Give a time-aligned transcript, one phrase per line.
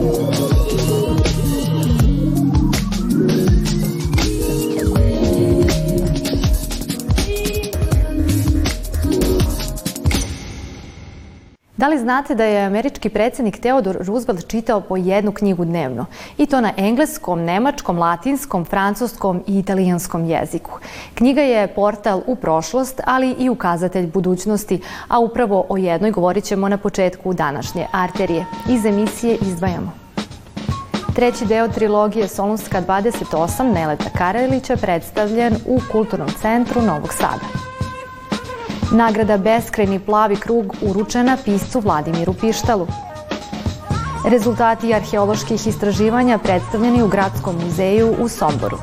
[0.00, 0.39] Thank you.
[11.80, 16.06] Da li znate da je američki predsednik Theodore Roosevelt čitao po jednu knjigu dnevno?
[16.38, 20.70] I to na engleskom, nemačkom, latinskom, francuskom i italijanskom jeziku.
[21.14, 26.68] Knjiga je portal u prošlost, ali i ukazatelj budućnosti, a upravo o jednoj govorit ćemo
[26.68, 28.46] na početku današnje arterije.
[28.68, 29.92] Iz emisije izdvajamo.
[31.14, 37.69] Treći deo trilogije Solunska 28 Neleta Karelića predstavljen u Kulturnom centru Novog Sada.
[38.92, 42.86] Nagrada Beskrajni plavi krug uručena piscu Vladimiru Pištalu.
[44.30, 48.78] Rezultati arheoloških istraživanja predstavljeni u Gradskom muzeju u Somboru.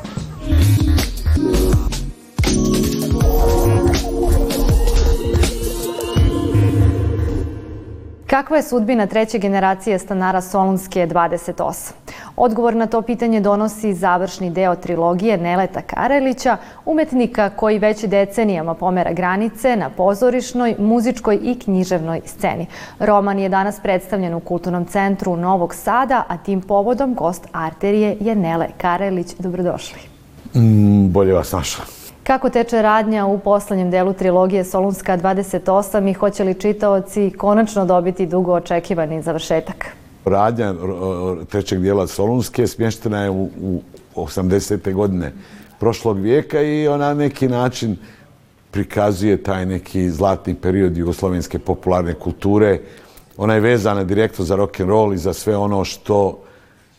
[8.26, 12.07] Kakva je sudbina treće generacije stanara Solunske 28?
[12.40, 19.12] Odgovor na to pitanje donosi završni deo trilogije Neleta Karelića, umetnika koji već decenijama pomera
[19.12, 22.66] granice na pozorišnoj, muzičkoj i književnoj sceni.
[22.98, 28.34] Roman je danas predstavljen u Kulturnom centru Novog Sada, a tim povodom gost arterije je
[28.34, 29.34] Nele Karelić.
[29.38, 29.98] Dobrodošli.
[30.54, 31.84] Mm, bolje vas našla.
[32.22, 38.26] Kako teče radnja u poslednjem delu trilogije Solunska 28 i hoće li čitaoci konačno dobiti
[38.26, 39.97] dugo očekivani završetak?
[40.28, 40.74] Radnja
[41.48, 43.82] trećeg dijela Solunske smještena je u, u
[44.14, 44.92] 80.
[44.92, 45.32] godine
[45.80, 47.96] prošlog vijeka i ona neki način
[48.70, 52.80] prikazuje taj neki zlatni period jugoslovenske popularne kulture.
[53.36, 56.38] Ona je vezana direktno za rock and roll i za sve ono što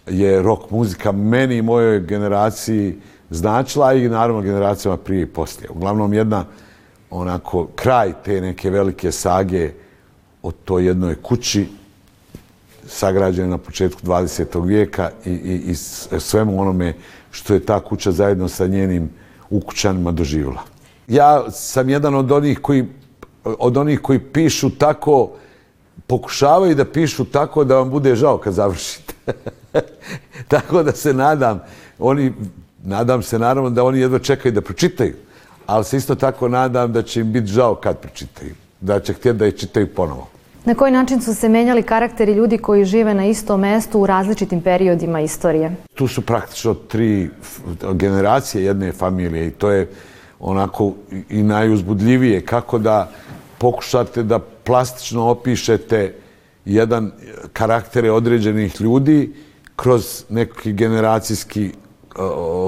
[0.07, 2.95] je rock muzika meni i mojoj generaciji
[3.29, 5.69] značila i naravno generacijama prije i poslije.
[5.69, 6.45] Uglavnom jedna
[7.09, 9.71] onako kraj te neke velike sage
[10.43, 11.67] o toj jednoj kući
[12.89, 14.65] sagrađene na početku 20.
[14.65, 15.75] vijeka i, i, i
[16.19, 16.93] svemu onome
[17.31, 19.09] što je ta kuća zajedno sa njenim
[19.49, 20.61] ukućanima doživjela.
[21.07, 22.85] Ja sam jedan od onih koji,
[23.43, 25.31] od onih koji pišu tako,
[26.07, 29.13] pokušavaju da pišu tako da vam bude žao kad završite.
[30.51, 31.61] tako da se nadam,
[31.99, 32.33] oni,
[32.83, 35.15] nadam se naravno da oni jedva čekaju da pročitaju,
[35.65, 39.37] ali se isto tako nadam da će im biti žao kad pročitaju, da će htjeti
[39.37, 40.38] da je čitaju ponovo.
[40.65, 44.61] Na koji način su se menjali karakteri ljudi koji žive na istom mestu u različitim
[44.61, 45.75] periodima istorije?
[45.95, 47.29] Tu su praktično tri
[47.93, 49.89] generacije jedne familije i to je
[50.39, 50.93] onako
[51.29, 53.11] i najuzbudljivije kako da
[53.57, 56.13] pokušate da plastično opišete
[56.65, 57.11] jedan
[57.53, 59.33] karaktere određenih ljudi
[59.75, 61.71] kroz neki generacijski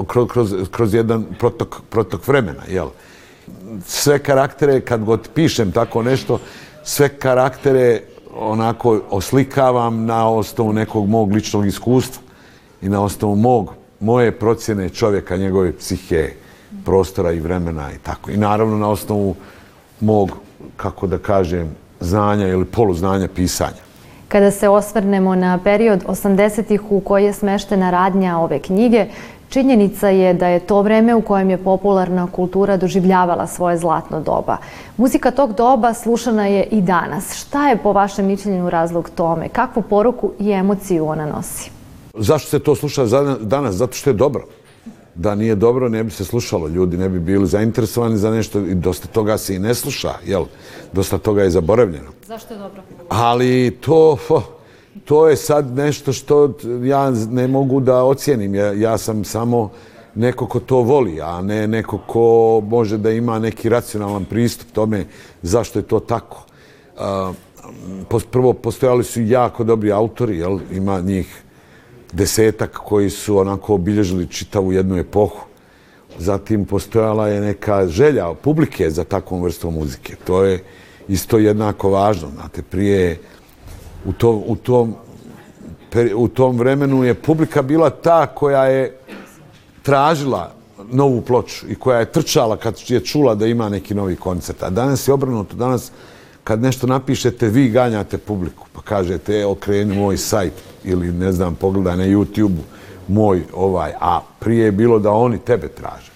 [0.06, 2.88] kroz, kroz, kroz jedan protok, protok vremena, jel?
[3.86, 6.38] Sve karaktere, kad god pišem tako nešto,
[6.84, 8.00] sve karaktere
[8.36, 12.22] onako oslikavam na osnovu nekog mog ličnog iskustva
[12.82, 16.28] i na osnovu mog, moje procjene čovjeka, njegove psihe,
[16.84, 18.30] prostora i vremena i tako.
[18.30, 19.34] I naravno na osnovu
[20.00, 20.30] mog,
[20.76, 23.82] kako da kažem, znanja ili poluznanja pisanja.
[24.28, 29.06] Kada se osvrnemo na period 80-ih u koji je smeštena radnja ove knjige,
[29.52, 34.56] Činjenica je da je to vreme u kojem je popularna kultura doživljavala svoje zlatno doba.
[34.96, 37.34] Muzika tog doba slušana je i danas.
[37.34, 39.48] Šta je po vašem mišljenju razlog tome?
[39.48, 41.70] Kakvu poruku i emociju ona nosi?
[42.14, 43.04] Zašto se to sluša
[43.40, 43.74] danas?
[43.74, 44.46] Zato što je dobro.
[45.14, 46.68] Da nije dobro, ne bi se slušalo.
[46.68, 50.44] Ljudi ne bi bili zainteresovani za nešto i dosta toga se i ne sluša, jel?
[50.92, 52.10] Dosta toga je zaboravljeno.
[52.26, 52.82] Zašto je dobro?
[53.08, 54.16] Ali to...
[54.28, 54.42] Oh,
[55.04, 56.54] to je sad nešto što
[56.84, 58.54] ja ne mogu da ocijenim.
[58.54, 59.70] Ja, ja sam samo
[60.14, 65.04] neko ko to voli, a ne neko ko može da ima neki racionalan pristup tome
[65.42, 66.44] zašto je to tako.
[68.08, 70.58] Uh, prvo, postojali su jako dobri autori, jel?
[70.72, 71.42] ima njih
[72.12, 75.46] desetak koji su onako obilježili čitavu jednu epohu.
[76.18, 80.16] Zatim postojala je neka želja publike za takvom vrstom muzike.
[80.24, 80.64] To je
[81.08, 82.28] isto jednako važno.
[82.34, 83.18] Znate, prije
[84.04, 84.94] u, to, u, tom,
[86.16, 88.96] u tom vremenu je publika bila ta koja je
[89.82, 90.52] tražila
[90.90, 94.62] novu ploču i koja je trčala kad je čula da ima neki novi koncert.
[94.62, 95.56] A danas je obrnuto.
[95.56, 95.92] Danas
[96.44, 98.66] kad nešto napišete, vi ganjate publiku.
[98.72, 100.52] Pa kažete, e, okreni moj sajt
[100.84, 102.58] ili ne znam, pogledaj na YouTube
[103.08, 103.92] moj ovaj.
[104.00, 106.12] A prije je bilo da oni tebe traže.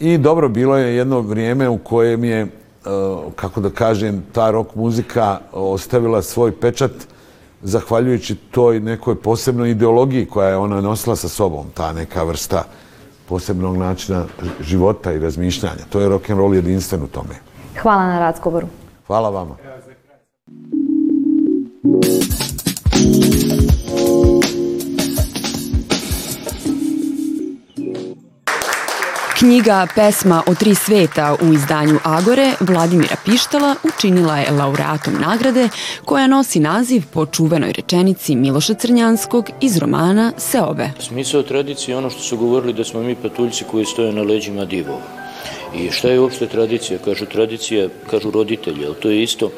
[0.00, 2.46] I dobro, bilo je jedno vrijeme u kojem je
[3.36, 6.92] kako da kažem, ta rock muzika ostavila svoj pečat
[7.62, 12.64] zahvaljujući toj nekoj posebnoj ideologiji koja je ona nosila sa sobom, ta neka vrsta
[13.28, 14.24] posebnog načina
[14.60, 15.84] života i razmišljanja.
[15.90, 17.34] To je rock and roll jedinstven u tome.
[17.82, 18.66] Hvala na razgovoru.
[19.06, 19.56] Hvala vama.
[29.42, 35.68] Knjiga Pesma o tri sveta u izdanju Agore Vladimira Pištala učinila je laureatom nagrade
[36.04, 40.90] koja nosi naziv po čuvenoj rečenici Miloša Crnjanskog iz romana Seobe.
[40.98, 44.64] Smisao tradicije je ono što su govorili da smo mi patuljci koji stoje na leđima
[44.64, 45.22] divova.
[45.74, 46.98] I šta je uopšte tradicija?
[47.04, 49.50] Kažu tradicija, kažu roditelji, ali to je isto,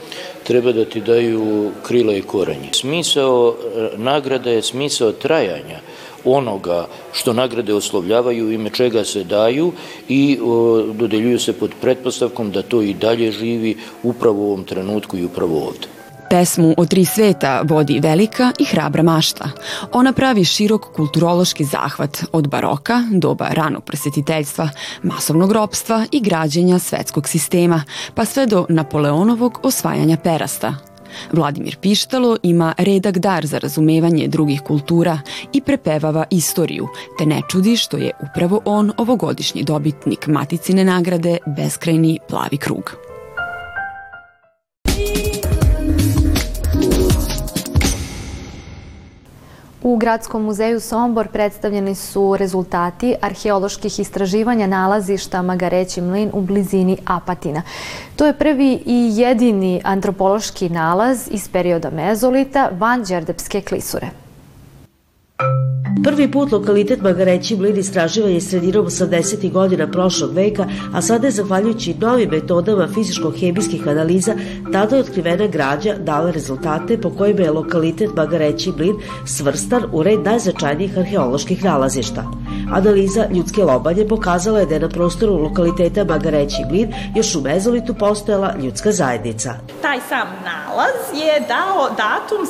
[0.45, 2.69] treba da ti daju krila i korenje.
[2.73, 5.81] Smisao e, nagrada je smisao trajanja
[6.25, 9.73] onoga što nagrade oslovljavaju, ime čega se daju
[10.09, 15.17] i o, dodeljuju se pod pretpostavkom da to i dalje živi upravo u ovom trenutku
[15.17, 15.95] i upravo ovde.
[16.31, 19.51] Pesmu o tri sveta vodi velika i hrabra mašta.
[19.93, 24.69] Ona pravi širok kulturološki zahvat od baroka, doba ranog presjetiteljstva,
[25.03, 27.83] masovnog ropstva i građenja svetskog sistema,
[28.15, 30.94] pa sve do Napoleonovog osvajanja perasta.
[31.33, 35.21] Vladimir Pištalo ima redak dar za razumevanje drugih kultura
[35.53, 36.89] i prepevava istoriju,
[37.19, 43.14] te ne čudi što je upravo on ovogodišnji dobitnik Maticine nagrade Beskrajni plavi krug.
[49.85, 57.63] U Gradskom muzeju Sombor predstavljeni su rezultati arheoloških istraživanja nalazišta Magareći mlin u blizini Apatina.
[58.17, 64.11] To je prvi i jedini antropološki nalaz iz perioda mezolita van Đerdepske klisure.
[66.03, 69.53] Prvi put lokalitet Magareći mlin istraživan je sredinom 80.
[69.53, 74.35] godina prošlog veka, a sada je zahvaljujući novim metodama fizičko-hemijskih analiza
[74.73, 78.95] tada otkrivena građa dala rezultate po kojima je lokalitet Magareći mlin
[79.27, 82.25] svrstan u red najznačajnijih arheoloških nalazišta.
[82.73, 87.95] Analiza ljudske lobanje pokazala je da je na prostoru lokaliteta Magareći mlin još u mezolitu
[87.95, 89.55] postojala ljudska zajednica.
[89.83, 92.47] Taj sam nalaz je dao datum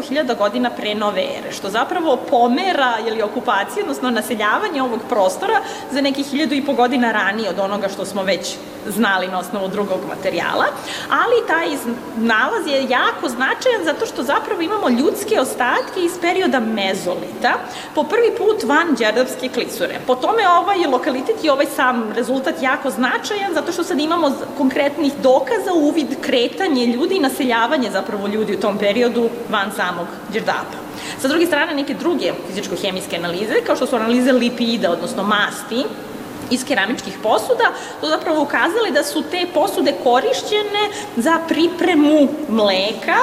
[0.00, 5.60] 7500 godina pre nove ere, što zapravo pomera ili okupacije, odnosno naseljavanje ovog prostora
[5.92, 8.56] za nekih hiljadu i po godina ranije od onoga što smo već
[8.86, 10.64] znali na osnovu drugog materijala,
[11.10, 11.68] ali taj
[12.16, 17.52] nalaz je jako značajan zato što zapravo imamo ljudske ostatke iz perioda mezolita,
[17.94, 20.00] po prvi put van Đerdapske klisure.
[20.06, 25.12] Po tome ovaj lokalitet i ovaj sam rezultat jako značajan zato što sad imamo konkretnih
[25.22, 30.80] dokaza uvid kretanje ljudi i naseljavanje zapravo ljudi u tom periodu van samog Đerdapa.
[31.20, 35.84] Sa druge strane, neke druge fizičko-hemijske analize, kao što su analize lipida, odnosno masti,
[36.50, 37.66] iz keramičkih posuda,
[38.00, 40.84] to zapravo ukazali da su te posude korišćene
[41.16, 43.18] za pripremu mleka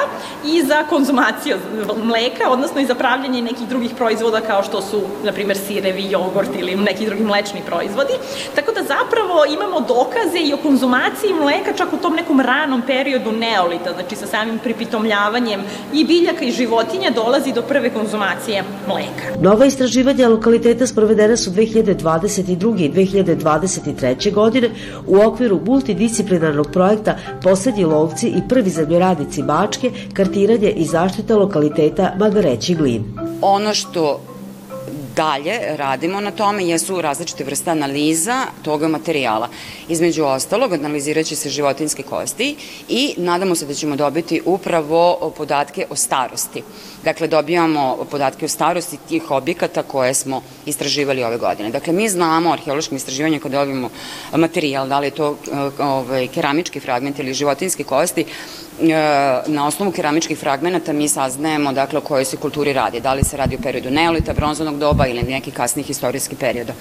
[0.46, 1.56] i za konzumaciju
[2.02, 6.50] mleka, odnosno i za pravljanje nekih drugih proizvoda kao što su, na primjer, sirevi, jogurt
[6.58, 8.12] ili neki drugi mlečni proizvodi.
[8.54, 13.32] Tako da zapravo imamo dokaze i o konzumaciji mleka čak u tom nekom ranom periodu
[13.32, 15.60] neolita, znači sa samim pripitomljavanjem
[15.92, 19.40] i biljaka i životinja dolazi do prve konzumacije mleka.
[19.40, 22.84] Nova istraživanja lokaliteta sprovedena su 2022.
[22.84, 24.32] i 2023 2023.
[24.32, 24.70] godine
[25.06, 32.74] u okviru multidisciplinarnog projekta Poslednji lovci i prvi zemljoradnici Bačke, kartiranje i zaštita lokaliteta Magareći
[32.74, 33.04] glin.
[33.42, 34.20] Ono što
[35.18, 39.48] dalje radimo na tome jesu različite vrste analiza toga materijala.
[39.88, 42.56] Između ostalog, analizirat će se životinske kosti
[42.88, 46.62] i nadamo se da ćemo dobiti upravo podatke o starosti.
[47.08, 51.70] Dakle, dobijamo podatke o starosti tih objekata koje smo istraživali ove godine.
[51.70, 53.88] Dakle, mi znamo arheološkim istraživanjem kada dobijemo
[54.36, 55.36] materijal, da li je to
[55.78, 58.24] ovaj, keramički fragment ili životinske kosti,
[58.80, 58.94] E,
[59.46, 63.00] na osnovu keramičkih fragmenta mi saznajemo dakle, o kojoj se kulturi radi.
[63.00, 66.72] Da li se radi o periodu neolita, bronzanog doba ili neki kasnih istorijskih perioda.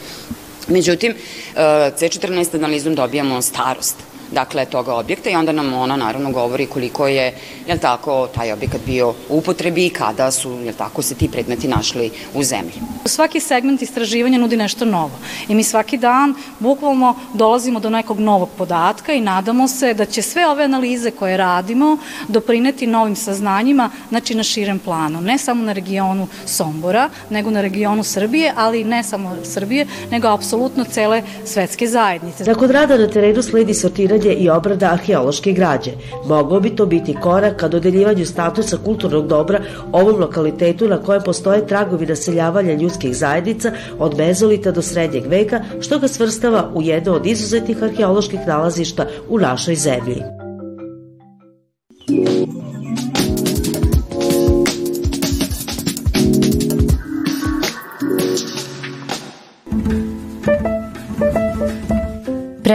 [0.67, 1.60] Međutim, e,
[2.00, 7.34] C14 analizom dobijamo starost dakle, toga objekta i onda nam ona naravno govori koliko je,
[7.67, 11.67] jel tako, taj objekat bio u upotrebi i kada su, jel tako, se ti predmeti
[11.67, 12.74] našli u zemlji.
[13.05, 15.12] Svaki segment istraživanja nudi nešto novo
[15.48, 20.22] i mi svaki dan bukvalno dolazimo do nekog novog podatka i nadamo se da će
[20.22, 25.74] sve ove analize koje radimo doprineti novim saznanjima, znači na širem planu, ne samo na
[25.74, 32.43] regionu Sombora, nego na regionu Srbije, ali ne samo Srbije, nego apsolutno cele svetske zajednice.
[32.43, 35.91] Nakon rada na terenu sledi sortiranje formiranje i obrada arheološke građe.
[36.25, 39.59] Mogao bi to biti korak ka dodeljivanju statusa kulturnog dobra
[39.91, 46.00] ovom lokalitetu na kojem postoje tragovi naseljavanja ljudskih zajednica od mezolita do srednjeg veka, što
[46.00, 50.37] ga svrstava u jedno od izuzetnih arheoloških nalazišta u našoj zemlji.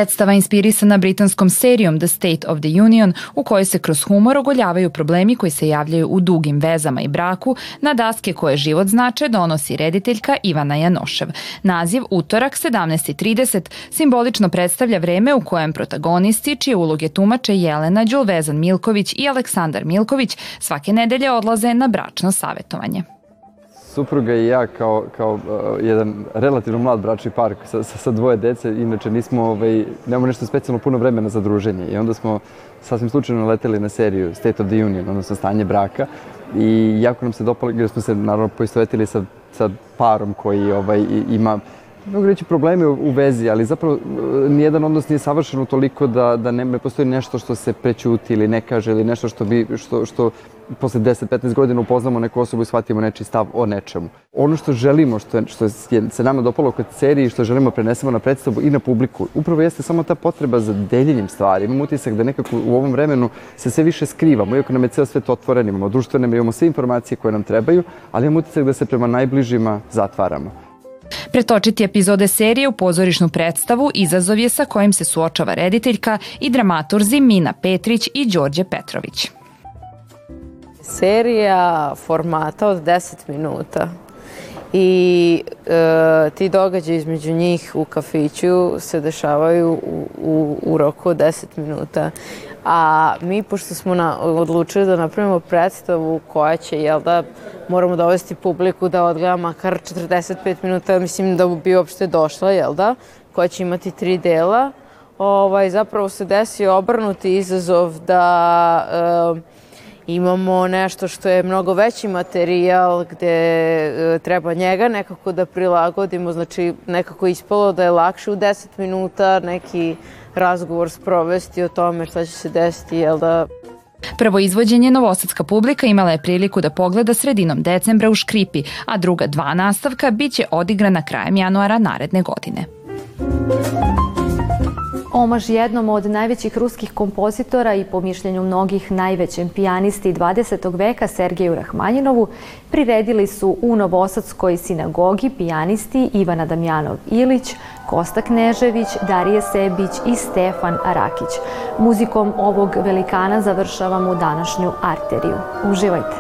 [0.03, 4.91] Predstava inspirisana britanskom serijom The State of the Union u kojoj se kroz humor ogoljavaju
[4.91, 9.77] problemi koji se javljaju u dugim vezama i braku na daske koje život znače donosi
[9.77, 11.29] rediteljka Ivana Janošev.
[11.63, 19.15] Naziv Utorak 17.30 simbolično predstavlja vreme u kojem protagonisti, čije uloge tumače Jelena Đulvezan Milković
[19.17, 23.03] i Aleksandar Milković, svake nedelje odlaze na bračno savetovanje
[23.93, 25.41] supruga i ja kao, kao uh,
[25.81, 30.47] jedan relativno mlad bračni par sa, sa, sa dvoje dece, inače nismo, ovaj, nemamo nešto
[30.47, 31.87] specijalno puno vremena za druženje.
[31.87, 32.39] I onda smo
[32.83, 36.07] sasvim slučajno leteli na seriju State of the Union, odnosno stanje braka.
[36.57, 41.05] I jako nam se dopalo, jer smo se naravno poistovetili sa, sa parom koji ovaj,
[41.31, 41.59] ima
[42.07, 46.37] mogu reći probleme u vezi, ali zapravo uh, nijedan odnos nije savršen u toliko da,
[46.37, 49.67] da ne, ne postoji nešto što se prećuti ili ne kaže ili nešto što, bi,
[49.77, 50.31] što, što
[50.81, 54.09] posle 10-15 godina upoznamo neku osobu i shvatimo nečiji stav o nečemu.
[54.33, 58.13] Ono što želimo, što, što je se nama dopalo kod seriji, što želimo da prenesemo
[58.13, 61.65] na predstavu i na publiku, upravo jeste samo ta potreba za deljenjem stvari.
[61.65, 65.07] Imamo utisak da nekako u ovom vremenu se sve više skrivamo, iako nam je ceo
[65.07, 67.83] svet otvoren, imamo društvene, imamo sve informacije koje nam trebaju,
[68.13, 70.72] ali imamo utisak da se prema najbližima zatvaramo.
[71.33, 77.21] Pretočiti epizode serije u pozorišnu predstavu izazov je sa kojim se suočava rediteljka i dramaturzi
[77.21, 79.31] Mina Petrić i Đorđe Petrović.
[80.83, 83.89] Serija formata od 10 minuta
[84.73, 91.17] i e, ti događaji između njih u kafiću se dešavaju u, u, u roku od
[91.17, 92.11] 10 minuta.
[92.65, 97.23] A mi, pošto smo na, odlučili da napravimo predstavu koja će, jel da,
[97.69, 102.95] moramo dovesti publiku da odgleda makar 45 minuta, mislim da bi uopšte došla, jel da,
[103.33, 104.73] koja će imati tri dela,
[105.19, 109.62] ovaj, zapravo se desio obrnuti izazov da e,
[110.07, 116.75] imamo nešto što je mnogo veći materijal gde e, treba njega nekako da prilagodimo, znači
[116.87, 119.97] nekako ispalo da je lakše u 10 minuta neki
[120.35, 123.47] razgovor sprovesti o tome šta će se desiti, jel da...
[124.19, 129.27] Prvo izvođenje novosadska publika imala je priliku da pogleda sredinom decembra u Škripi, a druga
[129.27, 132.65] dva nastavka biće odigrana krajem januara naredne godine.
[135.15, 140.77] Omaž jednom od najvećih ruskih kompozitora i po mišljenju mnogih najvećem pijanisti 20.
[140.77, 142.27] veka Sergeju Rahmanjinovu
[142.71, 147.55] priredili su u Novosadskoj sinagogi pijanisti Ivana Damjanov Ilić,
[147.87, 151.29] Kosta Knežević, Darije Sebić i Stefan Arakić.
[151.79, 155.37] Muzikom ovog velikana završavamo današnju arteriju.
[155.71, 156.17] Uživajte!